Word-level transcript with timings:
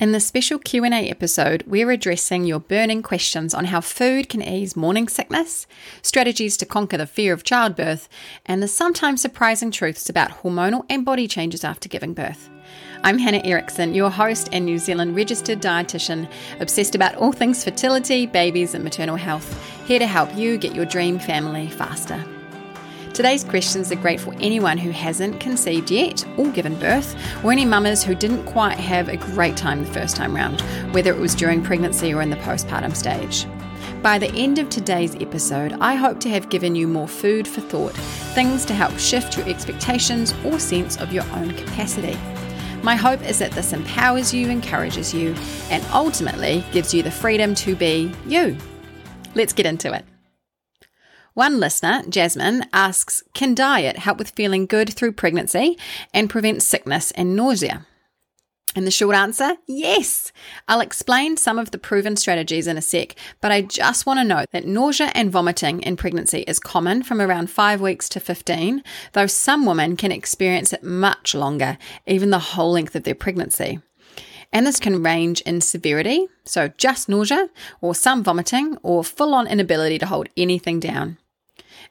In 0.00 0.12
this 0.12 0.28
special 0.28 0.60
Q&A 0.60 1.10
episode, 1.10 1.64
we're 1.66 1.90
addressing 1.90 2.44
your 2.44 2.60
burning 2.60 3.02
questions 3.02 3.52
on 3.52 3.64
how 3.64 3.80
food 3.80 4.28
can 4.28 4.40
ease 4.40 4.76
morning 4.76 5.08
sickness, 5.08 5.66
strategies 6.02 6.56
to 6.58 6.66
conquer 6.66 6.96
the 6.96 7.04
fear 7.04 7.32
of 7.32 7.42
childbirth, 7.42 8.08
and 8.46 8.62
the 8.62 8.68
sometimes 8.68 9.20
surprising 9.20 9.72
truths 9.72 10.08
about 10.08 10.42
hormonal 10.44 10.86
and 10.88 11.04
body 11.04 11.26
changes 11.26 11.64
after 11.64 11.88
giving 11.88 12.14
birth. 12.14 12.48
I'm 13.02 13.18
Hannah 13.18 13.42
Erickson, 13.42 13.92
your 13.92 14.10
host 14.10 14.50
and 14.52 14.64
New 14.64 14.78
Zealand 14.78 15.16
registered 15.16 15.60
dietitian, 15.60 16.30
obsessed 16.60 16.94
about 16.94 17.16
all 17.16 17.32
things 17.32 17.64
fertility, 17.64 18.24
babies, 18.24 18.74
and 18.74 18.84
maternal 18.84 19.16
health, 19.16 19.60
here 19.84 19.98
to 19.98 20.06
help 20.06 20.32
you 20.36 20.58
get 20.58 20.76
your 20.76 20.84
dream 20.84 21.18
family 21.18 21.68
faster. 21.68 22.24
Today's 23.18 23.42
questions 23.42 23.90
are 23.90 23.96
great 23.96 24.20
for 24.20 24.32
anyone 24.34 24.78
who 24.78 24.90
hasn't 24.90 25.40
conceived 25.40 25.90
yet 25.90 26.24
or 26.36 26.52
given 26.52 26.78
birth, 26.78 27.16
or 27.42 27.50
any 27.50 27.64
mamas 27.64 28.04
who 28.04 28.14
didn't 28.14 28.44
quite 28.44 28.78
have 28.78 29.08
a 29.08 29.16
great 29.16 29.56
time 29.56 29.82
the 29.82 29.90
first 29.90 30.14
time 30.14 30.36
round, 30.36 30.60
whether 30.94 31.10
it 31.10 31.18
was 31.18 31.34
during 31.34 31.60
pregnancy 31.60 32.14
or 32.14 32.22
in 32.22 32.30
the 32.30 32.36
postpartum 32.36 32.94
stage. 32.94 33.44
By 34.02 34.20
the 34.20 34.30
end 34.36 34.60
of 34.60 34.70
today's 34.70 35.16
episode, 35.16 35.72
I 35.80 35.96
hope 35.96 36.20
to 36.20 36.28
have 36.28 36.48
given 36.48 36.76
you 36.76 36.86
more 36.86 37.08
food 37.08 37.48
for 37.48 37.60
thought, 37.60 37.94
things 38.36 38.64
to 38.66 38.72
help 38.72 38.96
shift 39.00 39.36
your 39.36 39.48
expectations 39.48 40.32
or 40.44 40.60
sense 40.60 40.96
of 40.98 41.12
your 41.12 41.24
own 41.32 41.50
capacity. 41.54 42.16
My 42.84 42.94
hope 42.94 43.28
is 43.28 43.40
that 43.40 43.50
this 43.50 43.72
empowers 43.72 44.32
you, 44.32 44.48
encourages 44.48 45.12
you, 45.12 45.34
and 45.70 45.84
ultimately 45.92 46.64
gives 46.70 46.94
you 46.94 47.02
the 47.02 47.10
freedom 47.10 47.56
to 47.56 47.74
be 47.74 48.14
you. 48.26 48.56
Let's 49.34 49.52
get 49.52 49.66
into 49.66 49.92
it. 49.92 50.04
One 51.38 51.60
listener, 51.60 52.02
Jasmine, 52.08 52.66
asks 52.72 53.22
Can 53.32 53.54
diet 53.54 53.98
help 53.98 54.18
with 54.18 54.30
feeling 54.30 54.66
good 54.66 54.92
through 54.92 55.12
pregnancy 55.12 55.78
and 56.12 56.28
prevent 56.28 56.64
sickness 56.64 57.12
and 57.12 57.36
nausea? 57.36 57.86
And 58.74 58.84
the 58.84 58.90
short 58.90 59.14
answer, 59.14 59.52
yes. 59.64 60.32
I'll 60.66 60.80
explain 60.80 61.36
some 61.36 61.56
of 61.56 61.70
the 61.70 61.78
proven 61.78 62.16
strategies 62.16 62.66
in 62.66 62.76
a 62.76 62.82
sec, 62.82 63.14
but 63.40 63.52
I 63.52 63.62
just 63.62 64.04
want 64.04 64.18
to 64.18 64.24
note 64.24 64.48
that 64.50 64.66
nausea 64.66 65.12
and 65.14 65.30
vomiting 65.30 65.80
in 65.82 65.96
pregnancy 65.96 66.40
is 66.48 66.58
common 66.58 67.04
from 67.04 67.20
around 67.20 67.50
5 67.50 67.80
weeks 67.80 68.08
to 68.08 68.18
15, 68.18 68.82
though 69.12 69.28
some 69.28 69.64
women 69.64 69.96
can 69.96 70.10
experience 70.10 70.72
it 70.72 70.82
much 70.82 71.36
longer, 71.36 71.78
even 72.08 72.30
the 72.30 72.40
whole 72.40 72.72
length 72.72 72.96
of 72.96 73.04
their 73.04 73.14
pregnancy. 73.14 73.78
And 74.52 74.66
this 74.66 74.80
can 74.80 75.04
range 75.04 75.40
in 75.42 75.60
severity, 75.60 76.26
so 76.44 76.66
just 76.78 77.08
nausea, 77.08 77.48
or 77.80 77.94
some 77.94 78.24
vomiting, 78.24 78.76
or 78.82 79.04
full 79.04 79.34
on 79.34 79.46
inability 79.46 80.00
to 80.00 80.06
hold 80.06 80.28
anything 80.36 80.80
down. 80.80 81.16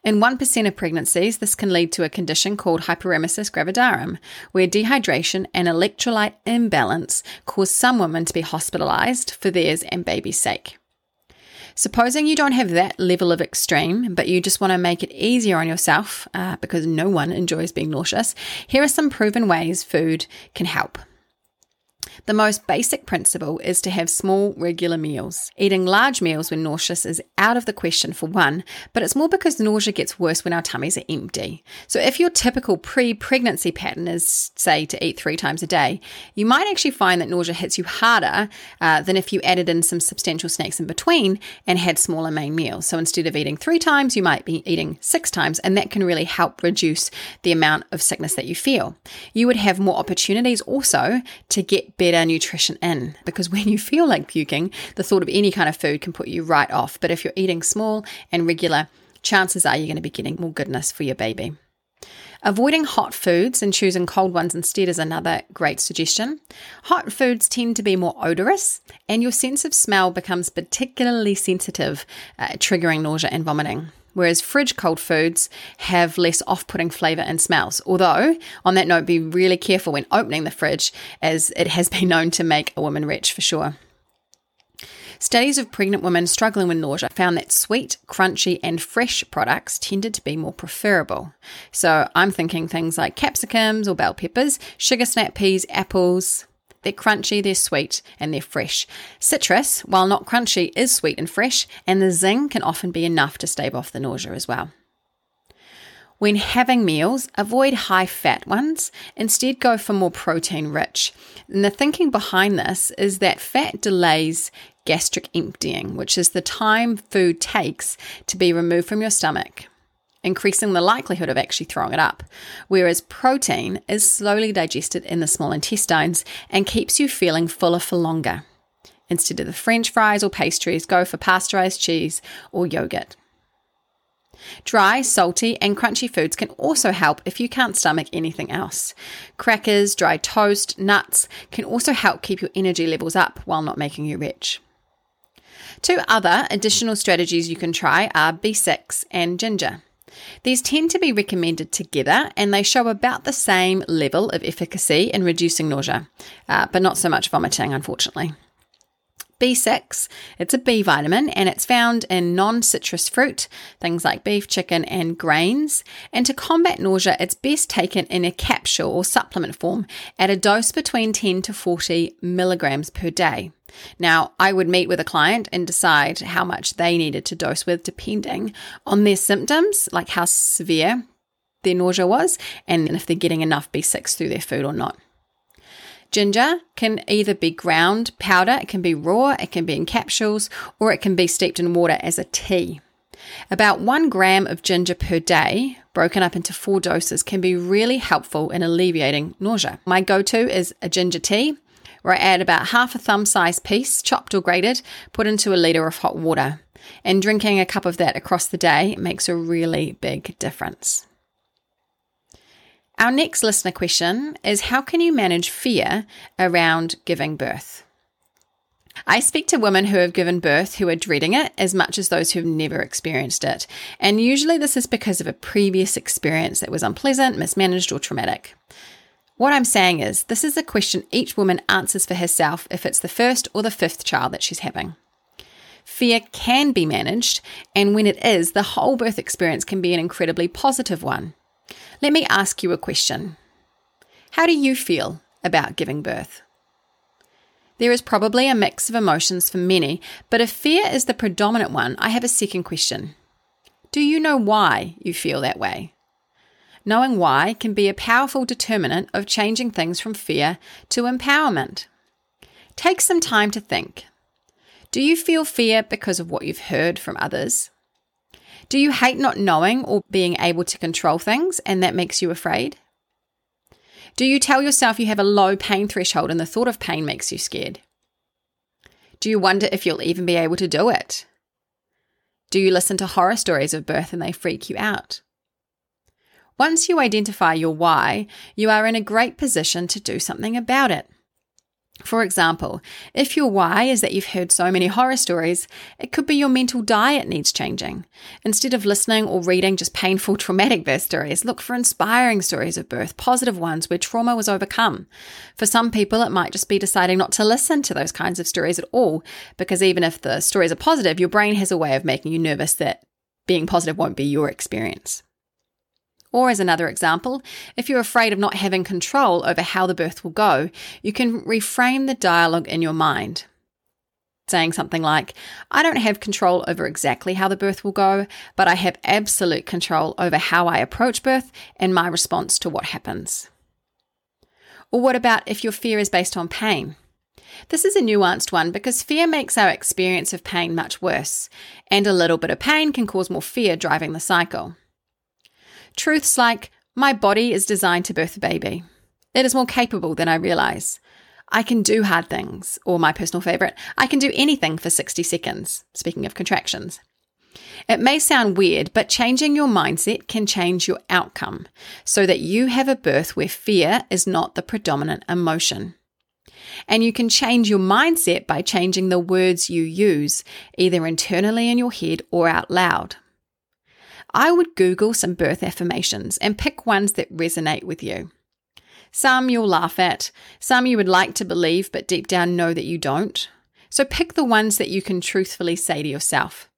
In 0.04 0.20
1% 0.20 0.68
of 0.68 0.76
pregnancies, 0.76 1.40
this 1.40 1.56
can 1.56 1.74
lead 1.74 1.92
to 1.94 2.04
a 2.04 2.10
condition 2.10 2.56
called 2.56 2.82
hyperemesis 2.82 3.52
gravidarum, 3.52 4.18
where 4.52 4.68
dehydration 4.68 5.46
and 5.54 5.68
electrolyte 5.68 6.36
imbalance 6.46 7.24
cause 7.46 7.72
some 7.72 8.00
women 8.00 8.24
to 8.26 8.34
be 8.34 8.42
hospitalized 8.42 9.32
for 9.32 9.52
theirs 9.52 9.84
and 9.84 10.06
baby's 10.06 10.40
sake. 10.40 10.78
Supposing 11.76 12.26
you 12.26 12.36
don't 12.36 12.54
have 12.54 12.72
that 12.72 13.00
level 13.00 13.32
of 13.32 13.40
extreme, 13.40 14.16
but 14.16 14.28
you 14.28 14.42
just 14.42 14.60
want 14.60 14.72
to 14.72 14.80
make 14.80 15.04
it 15.04 15.12
easier 15.12 15.58
on 15.58 15.68
yourself 15.68 16.28
uh, 16.34 16.56
because 16.58 16.88
no 16.88 17.08
one 17.08 17.32
enjoys 17.32 17.72
being 17.72 17.92
nauseous, 17.92 18.34
here 18.66 18.82
are 18.82 18.88
some 18.88 19.12
proven 19.12 19.48
ways 19.48 19.84
food 19.84 20.26
can 20.56 20.66
help. 20.66 20.98
The 22.26 22.34
most 22.34 22.68
basic 22.68 23.06
principle 23.06 23.60
is 23.60 23.82
to 23.82 23.90
have 23.90 24.10
small, 24.10 24.54
regular 24.58 24.98
meals. 24.98 25.52
Eating 25.58 25.86
large 25.86 26.22
meals 26.22 26.52
when 26.52 26.64
nauseous 26.64 27.06
is 27.06 27.22
out 27.38 27.58
of 27.58 27.66
the 27.66 27.74
question 27.74 28.14
for 28.14 28.28
one, 28.28 28.64
but 28.94 29.04
it's 29.04 29.16
more 29.16 29.30
because 29.30 29.60
nausea 29.60 29.94
gets 29.94 30.20
worse 30.20 30.44
when 30.44 30.54
our 30.54 30.62
tummies 30.62 30.98
are 30.98 31.04
empty. 31.10 31.64
So 31.88 32.00
if 32.00 32.20
your 32.20 32.30
typical 32.30 32.78
pre 32.78 33.14
pregnancy 33.14 33.72
pattern 33.72 34.08
is, 34.08 34.52
say, 34.56 34.86
to 34.86 35.06
eat 35.06 35.20
three 35.20 35.38
times 35.38 35.64
a 35.64 35.68
day, 35.68 36.02
you 36.36 36.46
might 36.46 36.68
actually 36.70 36.92
find 36.92 37.22
that 37.22 37.30
nausea 37.30 37.54
hits 37.54 37.78
you 37.78 37.84
harder 37.84 38.50
uh, 38.82 39.02
than 39.02 39.18
if 39.18 39.32
you 39.32 39.40
added 39.42 39.70
in 39.70 39.84
some 39.84 40.00
substantial 40.00 40.50
snacks 40.50 40.80
in 40.80 40.88
between 40.88 41.40
and 41.66 41.80
had 41.80 42.00
smaller 42.00 42.32
main 42.32 42.56
meals. 42.56 42.88
So 42.88 42.98
instead 42.98 43.28
of 43.28 43.36
eating 43.36 43.58
three 43.58 43.80
times, 43.80 44.16
you 44.16 44.24
might 44.24 44.46
be 44.46 44.64
eating 44.70 44.98
six 45.02 45.30
times, 45.30 45.60
and 45.60 45.78
that 45.78 45.92
can 45.92 46.04
really 46.04 46.24
help 46.24 46.64
reduce 46.64 47.12
the 47.44 47.52
amount 47.52 47.84
of 47.92 48.02
sickness 48.02 48.36
that 48.36 48.46
you 48.46 48.56
feel. 48.56 48.96
You 49.34 49.48
would 49.48 49.56
have 49.56 49.80
more 49.80 49.98
opportunities 49.98 50.62
also 50.62 51.22
to 51.50 51.64
get 51.64 51.98
better 51.98 52.07
better 52.12 52.26
nutrition 52.26 52.78
in 52.82 53.16
because 53.26 53.50
when 53.50 53.68
you 53.68 53.78
feel 53.78 54.08
like 54.08 54.28
puking, 54.28 54.72
the 54.96 55.04
thought 55.04 55.24
of 55.24 55.30
any 55.30 55.52
kind 55.52 55.68
of 55.68 55.76
food 55.76 56.00
can 56.00 56.14
put 56.14 56.30
you 56.30 56.42
right 56.44 56.72
off. 56.72 56.98
But 57.00 57.12
if 57.12 57.24
you're 57.24 57.34
eating 57.36 57.62
small 57.62 58.06
and 58.32 58.48
regular, 58.48 58.88
chances 59.22 59.66
are 59.66 59.76
you're 59.76 59.88
going 59.88 59.98
to 59.98 60.02
be 60.02 60.10
getting 60.10 60.38
more 60.40 60.52
goodness 60.54 60.92
for 60.92 61.04
your 61.04 61.16
baby. 61.16 61.56
Avoiding 62.44 62.86
hot 62.86 63.14
foods 63.14 63.62
and 63.62 63.74
choosing 63.74 64.06
cold 64.06 64.32
ones 64.32 64.56
instead 64.56 64.88
is 64.88 65.00
another 65.00 65.42
great 65.54 65.80
suggestion. 65.80 66.40
Hot 66.84 67.12
foods 67.12 67.50
tend 67.50 67.76
to 67.76 67.84
be 67.84 67.96
more 67.96 68.16
odorous, 68.18 68.80
and 69.10 69.22
your 69.24 69.32
sense 69.32 69.66
of 69.66 69.74
smell 69.74 70.12
becomes 70.12 70.50
particularly 70.50 71.36
sensitive, 71.36 72.06
uh, 72.38 72.50
triggering 72.58 73.02
nausea 73.02 73.32
and 73.32 73.44
vomiting 73.44 73.88
whereas 74.18 74.42
fridge 74.42 74.76
cold 74.76 75.00
foods 75.00 75.48
have 75.78 76.18
less 76.18 76.42
off 76.48 76.66
putting 76.66 76.90
flavour 76.90 77.22
and 77.22 77.40
smells. 77.40 77.82
Although, 77.86 78.36
on 78.66 78.74
that 78.74 78.88
note, 78.88 79.06
be 79.06 79.20
really 79.20 79.58
careful 79.58 79.94
when 79.94 80.08
opening 80.12 80.44
the 80.44 80.50
fridge, 80.52 80.92
as 81.22 81.52
it 81.56 81.68
has 81.68 81.88
been 81.98 82.08
known 82.08 82.32
to 82.32 82.44
make 82.44 82.74
a 82.76 82.82
woman 82.82 83.06
rich 83.06 83.32
for 83.32 83.42
sure. 83.42 83.78
Studies 85.20 85.58
of 85.58 85.72
pregnant 85.72 86.04
women 86.04 86.28
struggling 86.28 86.68
with 86.68 86.78
nausea 86.78 87.10
found 87.10 87.38
that 87.38 87.52
sweet, 87.52 87.98
crunchy, 88.08 88.60
and 88.64 88.82
fresh 88.82 89.24
products 89.32 89.80
tended 89.80 90.14
to 90.16 90.24
be 90.24 90.36
more 90.36 90.54
preferable. 90.54 91.34
So 91.72 92.10
I'm 92.16 92.32
thinking 92.32 92.68
things 92.68 92.98
like 92.98 93.16
capsicums 93.16 93.88
or 93.88 93.96
bell 93.96 94.14
peppers, 94.14 94.60
sugar 94.78 95.06
snap 95.06 95.36
peas, 95.36 95.66
apples, 95.70 96.46
they're 96.84 96.94
crunchy, 96.94 97.44
they're 97.44 97.56
sweet, 97.56 98.02
and 98.20 98.34
they're 98.34 98.42
fresh. 98.42 98.88
Citrus, 99.20 99.82
while 99.82 100.08
not 100.08 100.26
crunchy, 100.26 100.72
is 100.76 100.94
sweet 100.94 101.18
and 101.18 101.30
fresh, 101.30 101.68
and 101.86 102.02
the 102.02 102.12
zing 102.12 102.50
can 102.50 102.64
often 102.64 102.92
be 102.92 103.06
enough 103.06 103.38
to 103.40 103.48
stave 103.48 103.76
off 103.76 103.92
the 103.92 104.00
nausea 104.00 104.34
as 104.34 104.48
well. 104.48 104.72
When 106.20 106.36
having 106.38 106.84
meals, 106.84 107.28
avoid 107.36 107.74
high 107.74 108.08
fat 108.08 108.48
ones. 108.48 108.92
Instead, 109.16 109.60
go 109.60 109.78
for 109.78 109.94
more 109.94 110.10
protein 110.10 110.70
rich. 110.70 111.14
And 111.48 111.64
the 111.64 111.70
thinking 111.70 112.10
behind 112.10 112.58
this 112.58 112.90
is 112.98 113.20
that 113.20 113.40
fat 113.40 113.82
delays 113.82 114.50
gastric 114.86 115.30
emptying, 115.36 115.96
which 115.96 116.18
is 116.18 116.30
the 116.30 116.42
time 116.42 116.98
food 116.98 117.40
takes 117.40 117.98
to 118.26 118.38
be 118.38 118.52
removed 118.52 118.88
from 118.88 119.02
your 119.02 119.12
stomach 119.12 119.66
increasing 120.24 120.74
the 120.74 120.82
likelihood 120.82 121.30
of 121.30 121.38
actually 121.38 121.66
throwing 121.66 121.94
it 121.94 122.00
up. 122.00 122.24
Whereas 122.68 123.02
protein 123.02 123.82
is 123.88 124.10
slowly 124.10 124.52
digested 124.52 125.06
in 125.06 125.20
the 125.20 125.28
small 125.28 125.52
intestines 125.52 126.26
and 126.50 126.66
keeps 126.66 127.00
you 127.00 127.08
feeling 127.08 127.48
fuller 127.48 127.80
for 127.80 127.96
longer. 127.96 128.44
Instead 129.10 129.40
of 129.40 129.46
the 129.46 129.54
french 129.54 129.90
fries 129.90 130.24
or 130.24 130.30
pastries, 130.30 130.86
go 130.86 131.06
for 131.06 131.18
pasteurized 131.18 131.80
cheese 131.80 132.22
or 132.52 132.68
yogurt. 132.68 133.16
Dry, 134.66 135.02
salty, 135.02 135.60
and 135.62 135.76
crunchy 135.76 136.10
foods 136.10 136.36
can 136.36 136.50
also 136.52 136.92
help 136.92 137.22
if 137.26 137.40
you 137.40 137.50
can't 137.50 137.76
stomach 137.76 138.08
anything 138.14 138.52
else. 138.52 138.94
Crackers, 139.38 139.96
dry 139.96 140.18
toast, 140.18 140.78
nuts 140.78 141.28
can 141.52 141.66
also 141.66 141.94
help 141.94 142.22
keep 142.22 142.42
your 142.42 142.52
energy 142.56 142.86
levels 142.86 143.16
up 143.16 143.40
while 143.46 143.62
not 143.62 143.78
making 143.78 144.06
you 144.06 144.18
rich. 144.18 144.62
Two 145.82 146.00
other 146.08 146.48
additional 146.50 146.96
strategies 146.96 147.50
you 147.50 147.56
can 147.56 147.72
try 147.72 148.10
are 148.14 148.34
B6 148.34 149.06
and 149.12 149.40
ginger. 149.40 149.84
These 150.44 150.62
tend 150.62 150.92
to 150.92 151.00
be 151.00 151.12
recommended 151.12 151.72
together 151.72 152.32
and 152.36 152.54
they 152.54 152.64
show 152.64 152.88
about 152.88 153.24
the 153.24 153.34
same 153.34 153.84
level 153.88 154.30
of 154.30 154.44
efficacy 154.44 155.04
in 155.14 155.24
reducing 155.24 155.70
nausea, 155.70 156.10
uh, 156.50 156.68
but 156.72 156.82
not 156.82 156.98
so 156.98 157.10
much 157.10 157.30
vomiting, 157.30 157.74
unfortunately. 157.74 158.34
B6, 159.40 160.08
it's 160.40 160.54
a 160.54 160.58
B 160.58 160.82
vitamin 160.82 161.30
and 161.30 161.48
it's 161.48 161.66
found 161.66 162.06
in 162.10 162.36
non 162.36 162.62
citrus 162.62 163.08
fruit, 163.08 163.48
things 163.80 164.04
like 164.04 164.24
beef, 164.24 164.48
chicken, 164.48 164.84
and 164.86 165.18
grains. 165.18 165.84
And 166.12 166.26
to 166.26 166.34
combat 166.34 166.80
nausea, 166.80 167.16
it's 167.20 167.36
best 167.36 167.70
taken 167.70 168.06
in 168.08 168.26
a 168.26 168.32
capsule 168.32 168.92
or 168.92 169.06
supplement 169.06 169.56
form 169.56 169.86
at 170.18 170.30
a 170.30 170.36
dose 170.36 170.72
between 170.72 171.14
10 171.14 171.44
to 171.44 171.54
40 171.54 172.16
milligrams 172.22 172.90
per 172.90 173.10
day. 173.10 173.52
Now, 174.00 174.32
I 174.40 174.54
would 174.54 174.70
meet 174.70 174.88
with 174.88 175.00
a 175.00 175.04
client 175.04 175.48
and 175.52 175.68
decide 175.68 176.20
how 176.20 176.44
much 176.44 176.76
they 176.76 176.98
needed 176.98 177.26
to 177.26 177.36
dose 177.36 177.66
with 177.66 177.84
depending 177.84 178.54
on 178.86 179.04
their 179.04 179.16
symptoms, 179.16 179.90
like 179.92 180.10
how 180.10 180.26
severe 180.26 181.04
their 181.64 181.76
nausea 181.76 182.08
was, 182.08 182.38
and 182.68 182.90
if 182.90 183.06
they're 183.06 183.16
getting 183.16 183.42
enough 183.42 183.72
B6 183.72 184.16
through 184.16 184.30
their 184.30 184.42
food 184.42 184.66
or 184.66 184.74
not. 184.74 184.98
Ginger 186.12 186.60
can 186.76 187.04
either 187.08 187.34
be 187.34 187.52
ground 187.52 188.12
powder, 188.20 188.60
it 188.62 188.68
can 188.68 188.82
be 188.82 188.94
raw, 188.94 189.36
it 189.40 189.52
can 189.52 189.66
be 189.66 189.76
in 189.76 189.86
capsules, 189.86 190.50
or 190.80 190.92
it 190.92 191.02
can 191.02 191.16
be 191.16 191.28
steeped 191.28 191.60
in 191.60 191.74
water 191.74 191.98
as 192.02 192.18
a 192.18 192.24
tea. 192.26 192.82
About 193.50 193.80
one 193.80 194.10
gram 194.10 194.48
of 194.48 194.62
ginger 194.62 194.96
per 194.96 195.20
day, 195.20 195.80
broken 195.94 196.24
up 196.24 196.36
into 196.36 196.54
four 196.54 196.80
doses, 196.80 197.24
can 197.24 197.42
be 197.42 197.56
really 197.56 197.98
helpful 197.98 198.50
in 198.52 198.64
alleviating 198.64 199.36
nausea. 199.40 199.80
My 199.86 200.02
go 200.02 200.22
to 200.22 200.38
is 200.38 200.74
a 200.82 200.90
ginger 200.90 201.20
tea 201.20 201.58
where 202.04 202.14
I 202.14 202.18
add 202.18 202.42
about 202.42 202.68
half 202.68 202.96
a 202.96 203.00
thumb 203.00 203.26
sized 203.26 203.64
piece, 203.64 204.02
chopped 204.02 204.34
or 204.34 204.42
grated, 204.42 204.82
put 205.12 205.28
into 205.28 205.54
a 205.54 205.58
litre 205.58 205.88
of 205.88 205.98
hot 205.98 206.16
water. 206.16 206.62
And 207.04 207.22
drinking 207.22 207.60
a 207.60 207.66
cup 207.66 207.86
of 207.86 207.98
that 207.98 208.16
across 208.16 208.48
the 208.48 208.58
day 208.58 208.96
makes 208.98 209.28
a 209.28 209.36
really 209.36 209.94
big 209.94 210.38
difference. 210.40 211.07
Our 213.00 213.12
next 213.12 213.44
listener 213.44 213.72
question 213.72 214.38
is 214.44 214.62
How 214.62 214.82
can 214.82 215.02
you 215.02 215.14
manage 215.14 215.52
fear 215.52 216.08
around 216.40 216.96
giving 217.06 217.38
birth? 217.38 217.84
I 219.06 219.20
speak 219.20 219.46
to 219.50 219.58
women 219.58 219.86
who 219.86 219.98
have 219.98 220.14
given 220.14 220.40
birth 220.40 220.76
who 220.76 220.90
are 220.90 220.96
dreading 220.96 221.34
it 221.34 221.54
as 221.60 221.76
much 221.76 222.00
as 222.00 222.10
those 222.10 222.32
who've 222.32 222.44
never 222.44 222.80
experienced 222.80 223.44
it. 223.44 223.68
And 224.00 224.20
usually 224.20 224.58
this 224.58 224.76
is 224.76 224.88
because 224.88 225.22
of 225.22 225.28
a 225.28 225.34
previous 225.34 225.96
experience 225.96 226.60
that 226.60 226.72
was 226.72 226.82
unpleasant, 226.82 227.38
mismanaged, 227.38 227.92
or 227.92 228.00
traumatic. 228.00 228.56
What 229.36 229.54
I'm 229.54 229.66
saying 229.66 230.00
is, 230.00 230.24
this 230.24 230.44
is 230.44 230.58
a 230.58 230.64
question 230.64 231.04
each 231.12 231.38
woman 231.38 231.62
answers 231.70 232.08
for 232.08 232.16
herself 232.16 232.68
if 232.72 232.84
it's 232.84 233.00
the 233.00 233.08
first 233.08 233.48
or 233.54 233.62
the 233.62 233.70
fifth 233.70 234.06
child 234.06 234.32
that 234.32 234.42
she's 234.42 234.60
having. 234.60 234.96
Fear 235.86 236.22
can 236.32 236.72
be 236.72 236.88
managed, 236.88 237.42
and 237.76 237.94
when 237.94 238.08
it 238.08 238.26
is, 238.26 238.54
the 238.54 238.64
whole 238.64 238.98
birth 238.98 239.20
experience 239.20 239.64
can 239.64 239.82
be 239.82 239.94
an 239.94 240.00
incredibly 240.00 240.48
positive 240.48 241.04
one. 241.04 241.36
Let 242.02 242.14
me 242.14 242.26
ask 242.26 242.62
you 242.62 242.72
a 242.72 242.78
question 242.78 243.38
How 244.32 244.46
do 244.46 244.58
you 244.58 244.76
feel 244.76 245.22
about 245.44 245.76
giving 245.76 246.02
birth? 246.02 246.42
There 247.80 247.92
is 247.92 248.02
probably 248.02 248.50
a 248.50 248.56
mix 248.56 248.90
of 248.90 248.96
emotions 248.96 249.50
for 249.50 249.58
many, 249.58 250.02
but 250.30 250.42
if 250.42 250.50
fear 250.50 250.84
is 250.88 251.06
the 251.06 251.14
predominant 251.14 251.72
one, 251.72 251.96
I 252.00 252.10
have 252.10 252.24
a 252.24 252.28
second 252.28 252.64
question. 252.64 253.16
Do 253.92 254.02
you 254.02 254.20
know 254.20 254.38
why 254.38 254.96
you 255.00 255.14
feel 255.14 255.42
that 255.42 255.60
way? 255.60 255.94
Knowing 256.86 257.18
why 257.18 257.54
can 257.54 257.74
be 257.74 257.88
a 257.88 257.94
powerful 257.94 258.46
determinant 258.46 259.10
of 259.14 259.26
changing 259.26 259.72
things 259.72 260.00
from 260.00 260.14
fear 260.14 260.58
to 260.90 261.04
empowerment. 261.04 261.88
Take 262.76 263.02
some 263.02 263.20
time 263.20 263.52
to 263.52 263.60
think. 263.60 264.06
Do 264.92 265.02
you 265.02 265.16
feel 265.16 265.44
fear 265.46 265.84
because 265.84 266.20
of 266.20 266.32
what 266.32 266.44
you've 266.44 266.70
heard 266.70 266.98
from 266.98 267.18
others? 267.20 267.70
Do 268.70 268.78
you 268.78 268.92
hate 268.92 269.18
not 269.18 269.38
knowing 269.38 269.86
or 269.86 270.04
being 270.12 270.36
able 270.40 270.64
to 270.66 270.78
control 270.78 271.20
things 271.20 271.60
and 271.60 271.82
that 271.82 271.96
makes 271.96 272.22
you 272.22 272.32
afraid? 272.32 272.78
Do 274.18 274.26
you 274.26 274.40
tell 274.40 274.62
yourself 274.62 275.00
you 275.00 275.06
have 275.06 275.20
a 275.20 275.24
low 275.24 275.56
pain 275.56 275.88
threshold 275.88 276.32
and 276.32 276.40
the 276.40 276.46
thought 276.46 276.68
of 276.68 276.80
pain 276.80 277.06
makes 277.06 277.32
you 277.32 277.38
scared? 277.38 277.80
Do 279.20 279.30
you 279.30 279.40
wonder 279.40 279.70
if 279.72 279.86
you'll 279.86 280.02
even 280.02 280.26
be 280.26 280.36
able 280.36 280.56
to 280.58 280.68
do 280.68 280.90
it? 280.90 281.26
Do 282.50 282.60
you 282.60 282.72
listen 282.72 282.98
to 282.98 283.08
horror 283.08 283.36
stories 283.36 283.74
of 283.74 283.86
birth 283.86 284.14
and 284.14 284.22
they 284.22 284.32
freak 284.32 284.70
you 284.70 284.76
out? 284.78 285.22
Once 286.58 286.90
you 286.90 287.00
identify 287.00 287.54
your 287.54 287.76
why, 287.76 288.26
you 288.56 288.70
are 288.70 288.88
in 288.88 288.96
a 288.96 289.02
great 289.02 289.38
position 289.38 289.88
to 289.88 290.00
do 290.00 290.20
something 290.20 290.58
about 290.58 290.92
it. 290.92 291.08
For 292.08 292.24
example, 292.24 292.80
if 293.14 293.36
your 293.36 293.52
why 293.52 293.84
is 293.84 294.00
that 294.00 294.14
you've 294.14 294.28
heard 294.28 294.50
so 294.50 294.72
many 294.72 294.88
horror 294.88 295.18
stories, 295.18 295.68
it 296.00 296.14
could 296.14 296.26
be 296.26 296.36
your 296.36 296.48
mental 296.48 296.82
diet 296.82 297.28
needs 297.28 297.52
changing. 297.52 298.06
Instead 298.46 298.74
of 298.74 298.86
listening 298.86 299.26
or 299.26 299.42
reading 299.42 299.76
just 299.76 299.94
painful, 299.94 300.38
traumatic 300.38 300.86
birth 300.86 301.02
stories, 301.02 301.44
look 301.44 301.60
for 301.60 301.76
inspiring 301.76 302.42
stories 302.42 302.78
of 302.78 302.88
birth, 302.88 303.18
positive 303.18 303.60
ones 303.60 303.90
where 303.90 304.00
trauma 304.00 304.38
was 304.38 304.48
overcome. 304.48 305.06
For 305.58 305.66
some 305.66 305.92
people, 305.92 306.22
it 306.22 306.32
might 306.32 306.54
just 306.54 306.70
be 306.70 306.80
deciding 306.80 307.18
not 307.18 307.34
to 307.34 307.44
listen 307.44 307.82
to 307.82 307.94
those 307.94 308.14
kinds 308.14 308.40
of 308.40 308.48
stories 308.48 308.80
at 308.80 308.88
all, 308.94 309.22
because 309.58 309.84
even 309.84 310.06
if 310.06 310.22
the 310.22 310.40
stories 310.40 310.72
are 310.72 310.78
positive, 310.78 311.20
your 311.20 311.28
brain 311.28 311.56
has 311.56 311.74
a 311.74 311.78
way 311.78 311.94
of 311.94 312.06
making 312.06 312.32
you 312.32 312.40
nervous 312.40 312.74
that 312.76 313.04
being 313.48 313.68
positive 313.68 313.98
won't 313.98 314.16
be 314.16 314.24
your 314.24 314.50
experience. 314.50 315.24
Or, 316.32 316.50
as 316.50 316.60
another 316.60 316.88
example, 316.88 317.42
if 317.78 317.90
you're 317.90 318.00
afraid 318.00 318.34
of 318.34 318.40
not 318.40 318.56
having 318.56 318.84
control 318.84 319.46
over 319.46 319.62
how 319.62 319.88
the 319.88 319.96
birth 319.96 320.24
will 320.24 320.32
go, 320.32 320.70
you 321.02 321.14
can 321.14 321.42
reframe 321.42 322.08
the 322.08 322.14
dialogue 322.14 322.68
in 322.68 322.82
your 322.82 322.94
mind. 322.94 323.46
Saying 324.50 324.74
something 324.74 325.02
like, 325.02 325.34
I 325.72 325.84
don't 325.84 325.98
have 325.98 326.20
control 326.20 326.64
over 326.68 326.86
exactly 326.86 327.34
how 327.34 327.48
the 327.48 327.58
birth 327.58 327.84
will 327.84 327.92
go, 327.92 328.28
but 328.56 328.68
I 328.68 328.76
have 328.76 328.98
absolute 329.04 329.66
control 329.66 330.16
over 330.18 330.38
how 330.38 330.68
I 330.68 330.78
approach 330.78 331.24
birth 331.24 331.52
and 331.78 331.94
my 331.94 332.08
response 332.08 332.58
to 332.60 332.70
what 332.70 332.86
happens. 332.86 333.50
Or 334.92 335.02
what 335.02 335.18
about 335.18 335.44
if 335.46 335.64
your 335.64 335.74
fear 335.74 336.00
is 336.00 336.10
based 336.10 336.38
on 336.38 336.48
pain? 336.48 336.96
This 337.70 337.84
is 337.84 337.96
a 337.96 338.02
nuanced 338.02 338.52
one 338.52 338.72
because 338.72 339.04
fear 339.04 339.28
makes 339.28 339.58
our 339.58 339.70
experience 339.70 340.32
of 340.32 340.44
pain 340.44 340.76
much 340.76 341.02
worse, 341.02 341.50
and 341.90 342.08
a 342.08 342.14
little 342.14 342.38
bit 342.38 342.52
of 342.52 342.60
pain 342.60 342.94
can 342.94 343.08
cause 343.08 343.30
more 343.30 343.42
fear 343.42 343.76
driving 343.76 344.14
the 344.14 344.20
cycle. 344.20 344.76
Truths 345.98 346.38
like, 346.38 346.72
my 346.96 347.12
body 347.12 347.52
is 347.52 347.66
designed 347.66 348.06
to 348.06 348.14
birth 348.14 348.38
a 348.38 348.40
baby. 348.40 348.84
It 349.34 349.46
is 349.46 349.56
more 349.56 349.66
capable 349.66 350.16
than 350.16 350.28
I 350.28 350.36
realize. 350.36 351.00
I 351.52 351.64
can 351.64 351.82
do 351.82 352.04
hard 352.04 352.30
things, 352.30 352.78
or 352.86 353.00
my 353.00 353.12
personal 353.12 353.42
favorite, 353.42 353.74
I 353.98 354.06
can 354.06 354.20
do 354.20 354.32
anything 354.34 354.78
for 354.78 354.92
60 354.92 355.24
seconds, 355.24 355.86
speaking 355.94 356.26
of 356.26 356.36
contractions. 356.36 357.00
It 357.90 358.00
may 358.00 358.20
sound 358.20 358.58
weird, 358.58 358.94
but 358.94 359.10
changing 359.10 359.56
your 359.56 359.68
mindset 359.68 360.28
can 360.28 360.46
change 360.46 360.88
your 360.88 361.00
outcome 361.10 361.68
so 362.06 362.26
that 362.26 362.40
you 362.40 362.68
have 362.68 362.88
a 362.88 362.96
birth 362.96 363.36
where 363.36 363.50
fear 363.50 364.04
is 364.10 364.28
not 364.28 364.56
the 364.56 364.62
predominant 364.62 365.24
emotion. 365.28 365.96
And 366.88 367.04
you 367.04 367.12
can 367.12 367.30
change 367.30 367.70
your 367.70 367.80
mindset 367.80 368.46
by 368.46 368.62
changing 368.62 369.10
the 369.10 369.20
words 369.20 369.70
you 369.70 369.84
use, 369.84 370.44
either 370.78 371.08
internally 371.08 371.72
in 371.72 371.78
your 371.78 371.92
head 371.92 372.22
or 372.30 372.48
out 372.48 372.70
loud. 372.70 373.16
I 374.38 374.52
would 374.52 374.76
Google 374.76 375.16
some 375.16 375.34
birth 375.34 375.64
affirmations 375.64 376.38
and 376.38 376.60
pick 376.60 376.86
ones 376.86 377.14
that 377.14 377.36
resonate 377.36 377.84
with 377.84 378.04
you. 378.04 378.30
Some 379.12 379.50
you'll 379.50 379.68
laugh 379.68 379.98
at, 379.98 380.30
some 380.60 380.86
you 380.86 380.96
would 380.96 381.10
like 381.10 381.34
to 381.36 381.44
believe 381.44 381.92
but 381.92 382.08
deep 382.08 382.28
down 382.28 382.56
know 382.56 382.72
that 382.72 382.86
you 382.86 383.00
don't. 383.00 383.50
So 383.90 384.06
pick 384.06 384.36
the 384.36 384.44
ones 384.46 384.78
that 384.78 384.90
you 384.90 385.02
can 385.02 385.22
truthfully 385.22 385.76
say 385.76 386.04
to 386.04 386.08
yourself. 386.08 386.70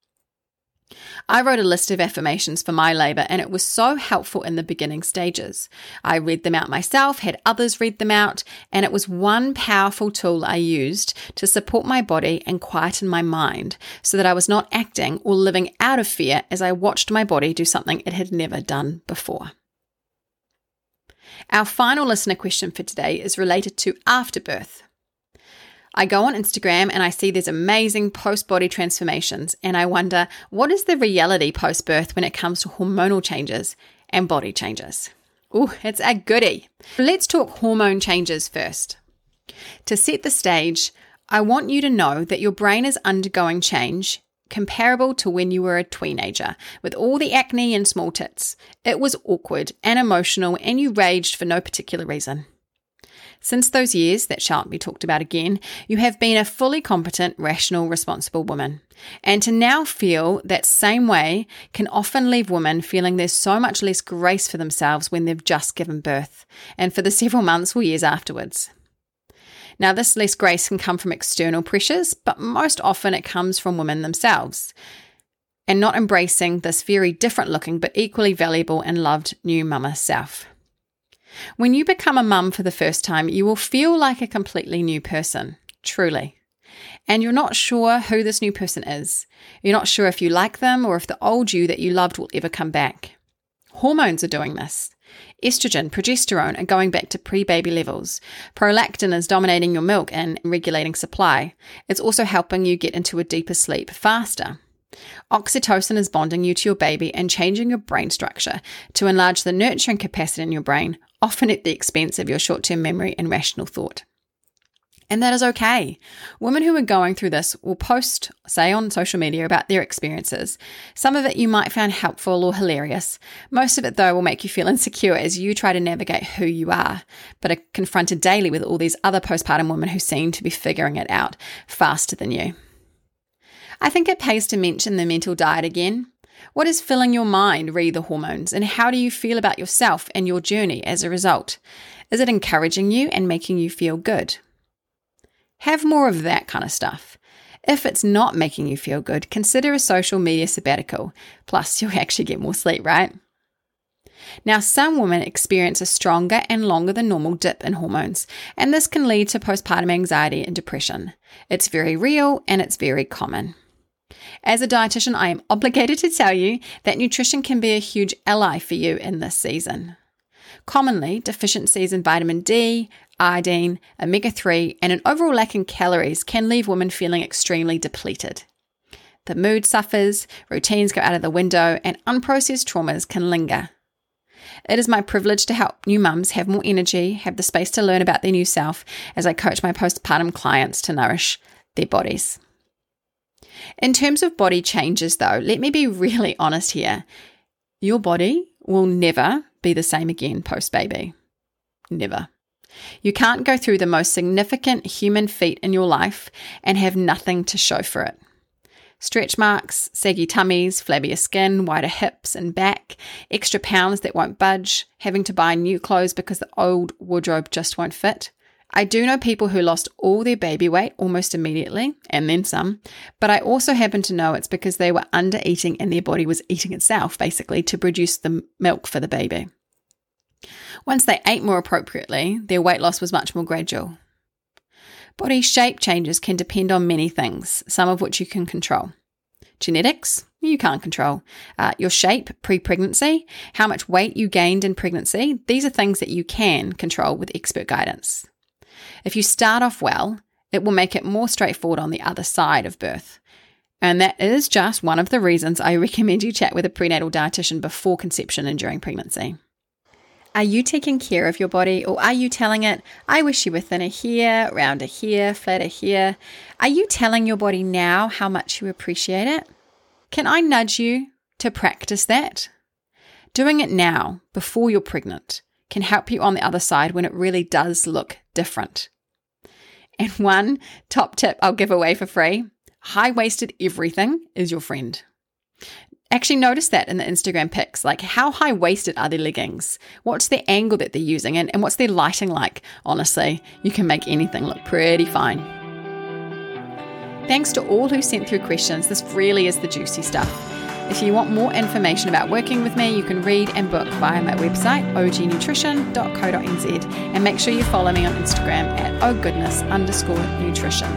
I 1.28 1.42
wrote 1.42 1.58
a 1.58 1.64
list 1.64 1.90
of 1.90 2.00
affirmations 2.00 2.62
for 2.62 2.72
my 2.72 2.92
labour 2.92 3.26
and 3.28 3.40
it 3.40 3.50
was 3.50 3.64
so 3.64 3.96
helpful 3.96 4.42
in 4.42 4.56
the 4.56 4.62
beginning 4.62 5.02
stages. 5.02 5.68
I 6.02 6.16
read 6.16 6.42
them 6.42 6.54
out 6.54 6.68
myself, 6.68 7.20
had 7.20 7.40
others 7.46 7.80
read 7.80 7.98
them 7.98 8.10
out, 8.10 8.42
and 8.72 8.84
it 8.84 8.92
was 8.92 9.08
one 9.08 9.54
powerful 9.54 10.10
tool 10.10 10.44
I 10.44 10.56
used 10.56 11.16
to 11.36 11.46
support 11.46 11.86
my 11.86 12.02
body 12.02 12.42
and 12.46 12.60
quieten 12.60 13.08
my 13.08 13.22
mind 13.22 13.76
so 14.02 14.16
that 14.16 14.26
I 14.26 14.34
was 14.34 14.48
not 14.48 14.68
acting 14.72 15.20
or 15.22 15.34
living 15.34 15.74
out 15.78 15.98
of 15.98 16.06
fear 16.06 16.42
as 16.50 16.60
I 16.60 16.72
watched 16.72 17.10
my 17.10 17.24
body 17.24 17.54
do 17.54 17.64
something 17.64 18.00
it 18.00 18.12
had 18.12 18.32
never 18.32 18.60
done 18.60 19.02
before. 19.06 19.52
Our 21.50 21.64
final 21.64 22.06
listener 22.06 22.34
question 22.34 22.70
for 22.70 22.82
today 22.82 23.20
is 23.20 23.38
related 23.38 23.76
to 23.78 23.94
afterbirth. 24.06 24.82
I 26.00 26.06
go 26.06 26.24
on 26.24 26.34
Instagram 26.34 26.88
and 26.90 27.02
I 27.02 27.10
see 27.10 27.30
these 27.30 27.46
amazing 27.46 28.10
post 28.12 28.48
body 28.48 28.70
transformations, 28.70 29.54
and 29.62 29.76
I 29.76 29.84
wonder 29.84 30.28
what 30.48 30.70
is 30.70 30.84
the 30.84 30.96
reality 30.96 31.52
post 31.52 31.84
birth 31.84 32.16
when 32.16 32.24
it 32.24 32.32
comes 32.32 32.62
to 32.62 32.70
hormonal 32.70 33.22
changes 33.22 33.76
and 34.08 34.26
body 34.26 34.50
changes? 34.50 35.10
Ooh, 35.54 35.72
it's 35.82 36.00
a 36.00 36.14
goodie. 36.14 36.70
Let's 36.96 37.26
talk 37.26 37.58
hormone 37.58 38.00
changes 38.00 38.48
first. 38.48 38.96
To 39.84 39.94
set 39.94 40.22
the 40.22 40.30
stage, 40.30 40.90
I 41.28 41.42
want 41.42 41.68
you 41.68 41.82
to 41.82 41.90
know 41.90 42.24
that 42.24 42.40
your 42.40 42.52
brain 42.52 42.86
is 42.86 42.98
undergoing 43.04 43.60
change 43.60 44.22
comparable 44.48 45.12
to 45.16 45.28
when 45.28 45.50
you 45.50 45.62
were 45.62 45.76
a 45.76 45.84
teenager 45.84 46.56
with 46.80 46.94
all 46.94 47.18
the 47.18 47.34
acne 47.34 47.74
and 47.74 47.86
small 47.86 48.10
tits. 48.10 48.56
It 48.86 49.00
was 49.00 49.16
awkward 49.24 49.72
and 49.84 49.98
emotional, 49.98 50.56
and 50.62 50.80
you 50.80 50.92
raged 50.92 51.36
for 51.36 51.44
no 51.44 51.60
particular 51.60 52.06
reason. 52.06 52.46
Since 53.42 53.70
those 53.70 53.94
years 53.94 54.26
that 54.26 54.42
shan't 54.42 54.68
be 54.68 54.78
talked 54.78 55.02
about 55.02 55.22
again, 55.22 55.60
you 55.88 55.96
have 55.96 56.20
been 56.20 56.36
a 56.36 56.44
fully 56.44 56.82
competent, 56.82 57.34
rational, 57.38 57.88
responsible 57.88 58.44
woman. 58.44 58.82
And 59.24 59.42
to 59.42 59.50
now 59.50 59.84
feel 59.84 60.42
that 60.44 60.66
same 60.66 61.08
way 61.08 61.46
can 61.72 61.88
often 61.88 62.30
leave 62.30 62.50
women 62.50 62.82
feeling 62.82 63.16
there's 63.16 63.32
so 63.32 63.58
much 63.58 63.82
less 63.82 64.02
grace 64.02 64.46
for 64.46 64.58
themselves 64.58 65.10
when 65.10 65.24
they've 65.24 65.42
just 65.42 65.74
given 65.74 66.00
birth 66.00 66.44
and 66.76 66.94
for 66.94 67.00
the 67.00 67.10
several 67.20 67.42
months 67.42 67.74
or 67.74 67.82
years 67.82 68.02
afterwards. 68.02 68.70
Now, 69.78 69.94
this 69.94 70.14
less 70.16 70.34
grace 70.34 70.68
can 70.68 70.76
come 70.76 70.98
from 70.98 71.10
external 71.10 71.62
pressures, 71.62 72.12
but 72.12 72.38
most 72.38 72.82
often 72.82 73.14
it 73.14 73.22
comes 73.22 73.58
from 73.58 73.78
women 73.78 74.02
themselves 74.02 74.74
and 75.66 75.80
not 75.80 75.96
embracing 75.96 76.58
this 76.58 76.82
very 76.82 77.12
different 77.12 77.48
looking 77.48 77.78
but 77.78 77.92
equally 77.94 78.34
valuable 78.34 78.82
and 78.82 79.02
loved 79.02 79.36
new 79.42 79.64
mama 79.64 79.96
self. 79.96 80.49
When 81.56 81.74
you 81.74 81.84
become 81.84 82.18
a 82.18 82.22
mum 82.22 82.50
for 82.50 82.62
the 82.62 82.70
first 82.70 83.04
time, 83.04 83.28
you 83.28 83.44
will 83.44 83.56
feel 83.56 83.96
like 83.96 84.20
a 84.20 84.26
completely 84.26 84.82
new 84.82 85.00
person, 85.00 85.56
truly. 85.82 86.36
And 87.06 87.22
you're 87.22 87.32
not 87.32 87.56
sure 87.56 88.00
who 88.00 88.22
this 88.22 88.40
new 88.40 88.52
person 88.52 88.84
is. 88.84 89.26
You're 89.62 89.76
not 89.76 89.88
sure 89.88 90.06
if 90.06 90.22
you 90.22 90.30
like 90.30 90.58
them 90.58 90.84
or 90.84 90.96
if 90.96 91.06
the 91.06 91.18
old 91.20 91.52
you 91.52 91.66
that 91.66 91.78
you 91.78 91.90
loved 91.90 92.18
will 92.18 92.30
ever 92.32 92.48
come 92.48 92.70
back. 92.70 93.16
Hormones 93.72 94.22
are 94.24 94.28
doing 94.28 94.54
this. 94.54 94.90
Estrogen, 95.42 95.90
progesterone 95.90 96.58
are 96.58 96.64
going 96.64 96.90
back 96.90 97.08
to 97.08 97.18
pre 97.18 97.42
baby 97.42 97.70
levels. 97.70 98.20
Prolactin 98.54 99.12
is 99.12 99.26
dominating 99.26 99.72
your 99.72 99.82
milk 99.82 100.10
and 100.12 100.40
regulating 100.44 100.94
supply. 100.94 101.54
It's 101.88 102.00
also 102.00 102.24
helping 102.24 102.64
you 102.64 102.76
get 102.76 102.94
into 102.94 103.18
a 103.18 103.24
deeper 103.24 103.54
sleep 103.54 103.90
faster. 103.90 104.60
Oxytocin 105.32 105.96
is 105.96 106.08
bonding 106.08 106.44
you 106.44 106.54
to 106.54 106.68
your 106.68 106.76
baby 106.76 107.14
and 107.14 107.30
changing 107.30 107.70
your 107.70 107.78
brain 107.78 108.10
structure 108.10 108.60
to 108.94 109.06
enlarge 109.06 109.42
the 109.42 109.52
nurturing 109.52 109.98
capacity 109.98 110.42
in 110.42 110.52
your 110.52 110.62
brain 110.62 110.98
often 111.22 111.50
at 111.50 111.64
the 111.64 111.72
expense 111.72 112.18
of 112.18 112.28
your 112.28 112.38
short 112.38 112.62
term 112.62 112.82
memory 112.82 113.14
and 113.18 113.28
rational 113.28 113.66
thought. 113.66 114.04
And 115.12 115.20
that 115.24 115.34
is 115.34 115.42
okay. 115.42 115.98
Women 116.38 116.62
who 116.62 116.76
are 116.76 116.82
going 116.82 117.16
through 117.16 117.30
this 117.30 117.56
will 117.62 117.74
post, 117.74 118.30
say, 118.46 118.72
on 118.72 118.92
social 118.92 119.18
media 119.18 119.44
about 119.44 119.68
their 119.68 119.82
experiences. 119.82 120.56
Some 120.94 121.16
of 121.16 121.24
it 121.24 121.36
you 121.36 121.48
might 121.48 121.72
find 121.72 121.90
helpful 121.90 122.44
or 122.44 122.54
hilarious. 122.54 123.18
Most 123.50 123.76
of 123.76 123.84
it, 123.84 123.96
though, 123.96 124.14
will 124.14 124.22
make 124.22 124.44
you 124.44 124.50
feel 124.50 124.68
insecure 124.68 125.16
as 125.16 125.36
you 125.36 125.52
try 125.52 125.72
to 125.72 125.80
navigate 125.80 126.22
who 126.22 126.46
you 126.46 126.70
are, 126.70 127.02
but 127.40 127.50
are 127.50 127.62
confronted 127.74 128.20
daily 128.20 128.50
with 128.50 128.62
all 128.62 128.78
these 128.78 128.94
other 129.02 129.20
postpartum 129.20 129.68
women 129.68 129.88
who 129.88 129.98
seem 129.98 130.30
to 130.30 130.44
be 130.44 130.50
figuring 130.50 130.94
it 130.94 131.10
out 131.10 131.36
faster 131.66 132.14
than 132.14 132.30
you. 132.30 132.54
I 133.80 133.90
think 133.90 134.08
it 134.08 134.20
pays 134.20 134.46
to 134.48 134.56
mention 134.56 134.96
the 134.96 135.06
mental 135.06 135.34
diet 135.34 135.64
again. 135.64 136.06
What 136.52 136.66
is 136.66 136.80
filling 136.80 137.12
your 137.12 137.24
mind 137.24 137.74
re 137.74 137.90
the 137.90 138.02
hormones, 138.02 138.52
and 138.52 138.64
how 138.64 138.90
do 138.90 138.96
you 138.96 139.10
feel 139.10 139.38
about 139.38 139.58
yourself 139.58 140.08
and 140.14 140.26
your 140.26 140.40
journey 140.40 140.84
as 140.84 141.02
a 141.02 141.10
result? 141.10 141.58
Is 142.10 142.20
it 142.20 142.28
encouraging 142.28 142.90
you 142.90 143.08
and 143.08 143.28
making 143.28 143.58
you 143.58 143.70
feel 143.70 143.96
good? 143.96 144.38
Have 145.58 145.84
more 145.84 146.08
of 146.08 146.22
that 146.22 146.46
kind 146.46 146.64
of 146.64 146.72
stuff. 146.72 147.18
If 147.66 147.84
it's 147.84 148.02
not 148.02 148.34
making 148.34 148.66
you 148.66 148.76
feel 148.76 149.02
good, 149.02 149.30
consider 149.30 149.72
a 149.72 149.78
social 149.78 150.18
media 150.18 150.48
sabbatical. 150.48 151.12
Plus, 151.46 151.82
you'll 151.82 151.98
actually 151.98 152.24
get 152.24 152.40
more 152.40 152.54
sleep, 152.54 152.84
right? 152.84 153.14
Now, 154.44 154.60
some 154.60 154.98
women 154.98 155.22
experience 155.22 155.80
a 155.80 155.86
stronger 155.86 156.42
and 156.48 156.66
longer 156.66 156.92
than 156.92 157.08
normal 157.08 157.34
dip 157.34 157.64
in 157.64 157.74
hormones, 157.74 158.26
and 158.56 158.72
this 158.72 158.86
can 158.86 159.08
lead 159.08 159.28
to 159.30 159.40
postpartum 159.40 159.90
anxiety 159.90 160.44
and 160.44 160.54
depression. 160.54 161.14
It's 161.48 161.68
very 161.68 161.96
real 161.96 162.42
and 162.46 162.60
it's 162.60 162.76
very 162.76 163.04
common. 163.04 163.54
As 164.42 164.62
a 164.62 164.68
dietitian, 164.68 165.14
I 165.14 165.28
am 165.28 165.42
obligated 165.50 165.98
to 165.98 166.10
tell 166.10 166.32
you 166.32 166.60
that 166.84 166.98
nutrition 166.98 167.42
can 167.42 167.60
be 167.60 167.70
a 167.70 167.78
huge 167.78 168.14
ally 168.26 168.58
for 168.58 168.74
you 168.74 168.96
in 168.96 169.20
this 169.20 169.36
season. 169.36 169.96
Commonly, 170.66 171.20
deficiencies 171.20 171.92
in 171.92 172.02
vitamin 172.02 172.40
D, 172.40 172.88
iodine, 173.18 173.78
omega 174.00 174.30
3, 174.30 174.78
and 174.82 174.92
an 174.92 175.00
overall 175.04 175.34
lack 175.34 175.54
in 175.54 175.64
calories 175.64 176.24
can 176.24 176.48
leave 176.48 176.68
women 176.68 176.90
feeling 176.90 177.22
extremely 177.22 177.78
depleted. 177.78 178.44
The 179.26 179.34
mood 179.34 179.66
suffers, 179.66 180.26
routines 180.48 180.92
go 180.92 181.00
out 181.00 181.14
of 181.14 181.22
the 181.22 181.30
window, 181.30 181.78
and 181.84 182.02
unprocessed 182.06 182.66
traumas 182.66 183.06
can 183.06 183.30
linger. 183.30 183.70
It 184.68 184.78
is 184.78 184.88
my 184.88 185.00
privilege 185.00 185.46
to 185.46 185.54
help 185.54 185.86
new 185.86 186.00
mums 186.00 186.32
have 186.32 186.48
more 186.48 186.62
energy, 186.64 187.14
have 187.14 187.36
the 187.36 187.42
space 187.42 187.70
to 187.72 187.82
learn 187.82 188.02
about 188.02 188.22
their 188.22 188.32
new 188.32 188.44
self 188.44 188.84
as 189.14 189.26
I 189.26 189.32
coach 189.32 189.62
my 189.62 189.72
postpartum 189.72 190.32
clients 190.32 190.80
to 190.82 190.92
nourish 190.92 191.38
their 191.76 191.86
bodies. 191.86 192.38
In 193.78 193.92
terms 193.92 194.22
of 194.22 194.36
body 194.36 194.62
changes, 194.62 195.16
though, 195.16 195.40
let 195.42 195.60
me 195.60 195.70
be 195.70 195.86
really 195.86 196.36
honest 196.38 196.72
here. 196.72 197.04
Your 197.80 197.98
body 197.98 198.52
will 198.60 198.86
never 198.86 199.44
be 199.62 199.72
the 199.72 199.82
same 199.82 200.08
again 200.08 200.42
post 200.42 200.72
baby. 200.72 201.14
Never. 201.90 202.28
You 203.02 203.12
can't 203.12 203.44
go 203.44 203.56
through 203.56 203.78
the 203.78 203.86
most 203.86 204.12
significant 204.12 204.86
human 204.86 205.26
feat 205.26 205.58
in 205.62 205.72
your 205.72 205.86
life 205.86 206.30
and 206.62 206.78
have 206.78 206.96
nothing 206.96 207.44
to 207.44 207.58
show 207.58 207.82
for 207.82 208.02
it. 208.02 208.18
Stretch 209.00 209.38
marks, 209.38 209.88
saggy 209.94 210.26
tummies, 210.26 210.82
flabbier 210.82 211.16
skin, 211.16 211.64
wider 211.64 211.88
hips 211.88 212.34
and 212.36 212.54
back, 212.54 212.96
extra 213.30 213.58
pounds 213.58 214.00
that 214.00 214.14
won't 214.14 214.38
budge, 214.38 214.86
having 214.98 215.24
to 215.24 215.32
buy 215.32 215.54
new 215.54 215.80
clothes 215.80 216.12
because 216.12 216.38
the 216.38 216.48
old 216.58 216.92
wardrobe 216.98 217.50
just 217.50 217.78
won't 217.78 217.94
fit. 217.94 218.30
I 218.72 218.84
do 218.84 219.04
know 219.04 219.18
people 219.18 219.48
who 219.48 219.62
lost 219.62 219.88
all 219.98 220.22
their 220.22 220.36
baby 220.36 220.68
weight 220.68 220.92
almost 220.96 221.34
immediately, 221.34 221.94
and 222.08 222.28
then 222.28 222.44
some, 222.44 222.80
but 223.18 223.30
I 223.30 223.38
also 223.38 223.72
happen 223.72 224.02
to 224.02 224.14
know 224.14 224.34
it's 224.34 224.46
because 224.46 224.76
they 224.76 224.92
were 224.92 225.04
under 225.12 225.40
eating 225.44 225.80
and 225.80 225.92
their 225.92 226.02
body 226.02 226.24
was 226.24 226.42
eating 226.48 226.72
itself, 226.72 227.18
basically, 227.18 227.62
to 227.64 227.78
produce 227.78 228.18
the 228.18 228.44
milk 228.58 228.86
for 228.86 229.00
the 229.00 229.08
baby. 229.08 229.48
Once 230.86 231.04
they 231.04 231.20
ate 231.26 231.42
more 231.42 231.58
appropriately, 231.58 232.38
their 232.44 232.62
weight 232.62 232.80
loss 232.80 233.00
was 233.00 233.12
much 233.12 233.34
more 233.34 233.44
gradual. 233.44 233.98
Body 235.16 235.42
shape 235.42 235.80
changes 235.80 236.18
can 236.18 236.36
depend 236.36 236.72
on 236.72 236.86
many 236.86 237.08
things, 237.08 237.62
some 237.68 237.88
of 237.88 238.00
which 238.00 238.20
you 238.20 238.26
can 238.26 238.46
control. 238.46 238.92
Genetics, 239.58 240.24
you 240.40 240.56
can't 240.56 240.82
control. 240.82 241.22
Uh, 241.58 241.72
your 241.76 241.90
shape 241.90 242.30
pre 242.40 242.58
pregnancy, 242.58 243.26
how 243.54 243.66
much 243.66 243.88
weight 243.88 244.16
you 244.16 244.28
gained 244.28 244.64
in 244.64 244.74
pregnancy, 244.74 245.40
these 245.46 245.66
are 245.66 245.70
things 245.70 246.00
that 246.00 246.08
you 246.08 246.24
can 246.24 246.72
control 246.72 247.16
with 247.16 247.30
expert 247.34 247.66
guidance. 247.66 248.26
If 249.04 249.16
you 249.16 249.22
start 249.22 249.62
off 249.62 249.82
well, 249.82 250.20
it 250.52 250.64
will 250.64 250.72
make 250.72 250.96
it 250.96 251.04
more 251.04 251.28
straightforward 251.28 251.78
on 251.78 251.90
the 251.90 252.02
other 252.02 252.24
side 252.24 252.66
of 252.66 252.78
birth. 252.78 253.20
And 253.82 254.00
that 254.00 254.20
is 254.20 254.48
just 254.48 254.82
one 254.82 254.98
of 254.98 255.08
the 255.08 255.20
reasons 255.20 255.60
I 255.60 255.76
recommend 255.76 256.22
you 256.22 256.32
chat 256.32 256.54
with 256.54 256.66
a 256.66 256.70
prenatal 256.70 257.10
dietitian 257.10 257.60
before 257.60 257.96
conception 257.96 258.46
and 258.46 258.58
during 258.58 258.80
pregnancy. 258.80 259.36
Are 260.32 260.44
you 260.44 260.62
taking 260.62 261.00
care 261.00 261.26
of 261.26 261.40
your 261.40 261.48
body 261.48 261.84
or 261.84 262.00
are 262.00 262.12
you 262.12 262.28
telling 262.28 262.62
it, 262.62 262.82
I 263.08 263.22
wish 263.22 263.46
you 263.46 263.52
were 263.52 263.60
thinner 263.60 263.88
here, 263.88 264.48
rounder 264.52 264.84
here, 264.84 265.34
flatter 265.34 265.66
here? 265.66 266.16
Are 266.60 266.68
you 266.68 266.86
telling 266.86 267.26
your 267.26 267.36
body 267.36 267.64
now 267.64 268.06
how 268.06 268.28
much 268.28 268.60
you 268.60 268.68
appreciate 268.68 269.26
it? 269.26 269.48
Can 270.12 270.28
I 270.28 270.40
nudge 270.40 270.78
you 270.78 271.08
to 271.40 271.50
practice 271.50 272.04
that? 272.04 272.48
Doing 273.34 273.58
it 273.58 273.70
now, 273.70 274.20
before 274.32 274.70
you're 274.70 274.80
pregnant, 274.80 275.42
can 275.70 275.82
help 275.82 276.10
you 276.10 276.20
on 276.20 276.34
the 276.34 276.44
other 276.44 276.60
side 276.60 276.92
when 276.92 277.04
it 277.04 277.14
really 277.14 277.44
does 277.44 277.86
look 277.86 278.18
different. 278.34 278.90
And 279.98 280.10
one 280.12 280.58
top 280.88 281.16
tip 281.16 281.38
I'll 281.40 281.52
give 281.52 281.70
away 281.70 281.94
for 281.94 282.06
free 282.06 282.44
high 282.80 283.10
waisted 283.10 283.52
everything 283.60 284.24
is 284.34 284.50
your 284.50 284.60
friend. 284.60 285.02
Actually, 286.10 286.36
notice 286.36 286.68
that 286.70 286.88
in 286.88 286.96
the 286.96 287.04
Instagram 287.04 287.50
pics. 287.50 287.84
Like, 287.84 288.00
how 288.00 288.32
high 288.32 288.52
waisted 288.52 288.98
are 288.98 289.08
their 289.08 289.18
leggings? 289.18 289.78
What's 290.02 290.26
the 290.26 290.48
angle 290.50 290.78
that 290.78 290.92
they're 290.92 291.00
using? 291.00 291.38
And, 291.38 291.50
and 291.52 291.62
what's 291.62 291.76
their 291.76 291.88
lighting 291.88 292.30
like? 292.30 292.62
Honestly, 292.84 293.40
you 293.62 293.70
can 293.70 293.86
make 293.86 294.08
anything 294.08 294.44
look 294.44 294.64
pretty 294.64 295.04
fine. 295.04 295.38
Thanks 297.28 297.52
to 297.52 297.64
all 297.68 297.88
who 297.88 298.02
sent 298.02 298.28
through 298.28 298.40
questions. 298.40 298.88
This 298.88 299.04
really 299.14 299.46
is 299.46 299.58
the 299.58 299.68
juicy 299.68 300.02
stuff. 300.02 300.59
If 300.90 301.02
you 301.02 301.12
want 301.12 301.30
more 301.30 301.52
information 301.52 302.08
about 302.08 302.30
working 302.30 302.62
with 302.62 302.76
me, 302.76 302.96
you 302.96 303.04
can 303.04 303.22
read 303.22 303.50
and 303.50 303.70
book 303.70 303.86
via 303.94 304.20
my 304.20 304.34
website, 304.34 304.82
ognutrition.co.nz, 304.94 306.94
and 306.94 307.22
make 307.22 307.38
sure 307.38 307.54
you 307.54 307.62
follow 307.62 307.92
me 307.92 308.04
on 308.04 308.12
Instagram 308.16 308.66
at 308.80 309.00
ohgoodness 309.00 309.70
underscore 309.70 310.18
nutrition. 310.40 310.90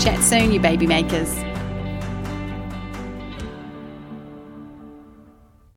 Chat 0.00 0.20
soon, 0.22 0.50
you 0.50 0.58
baby 0.58 0.88
makers. 0.88 1.32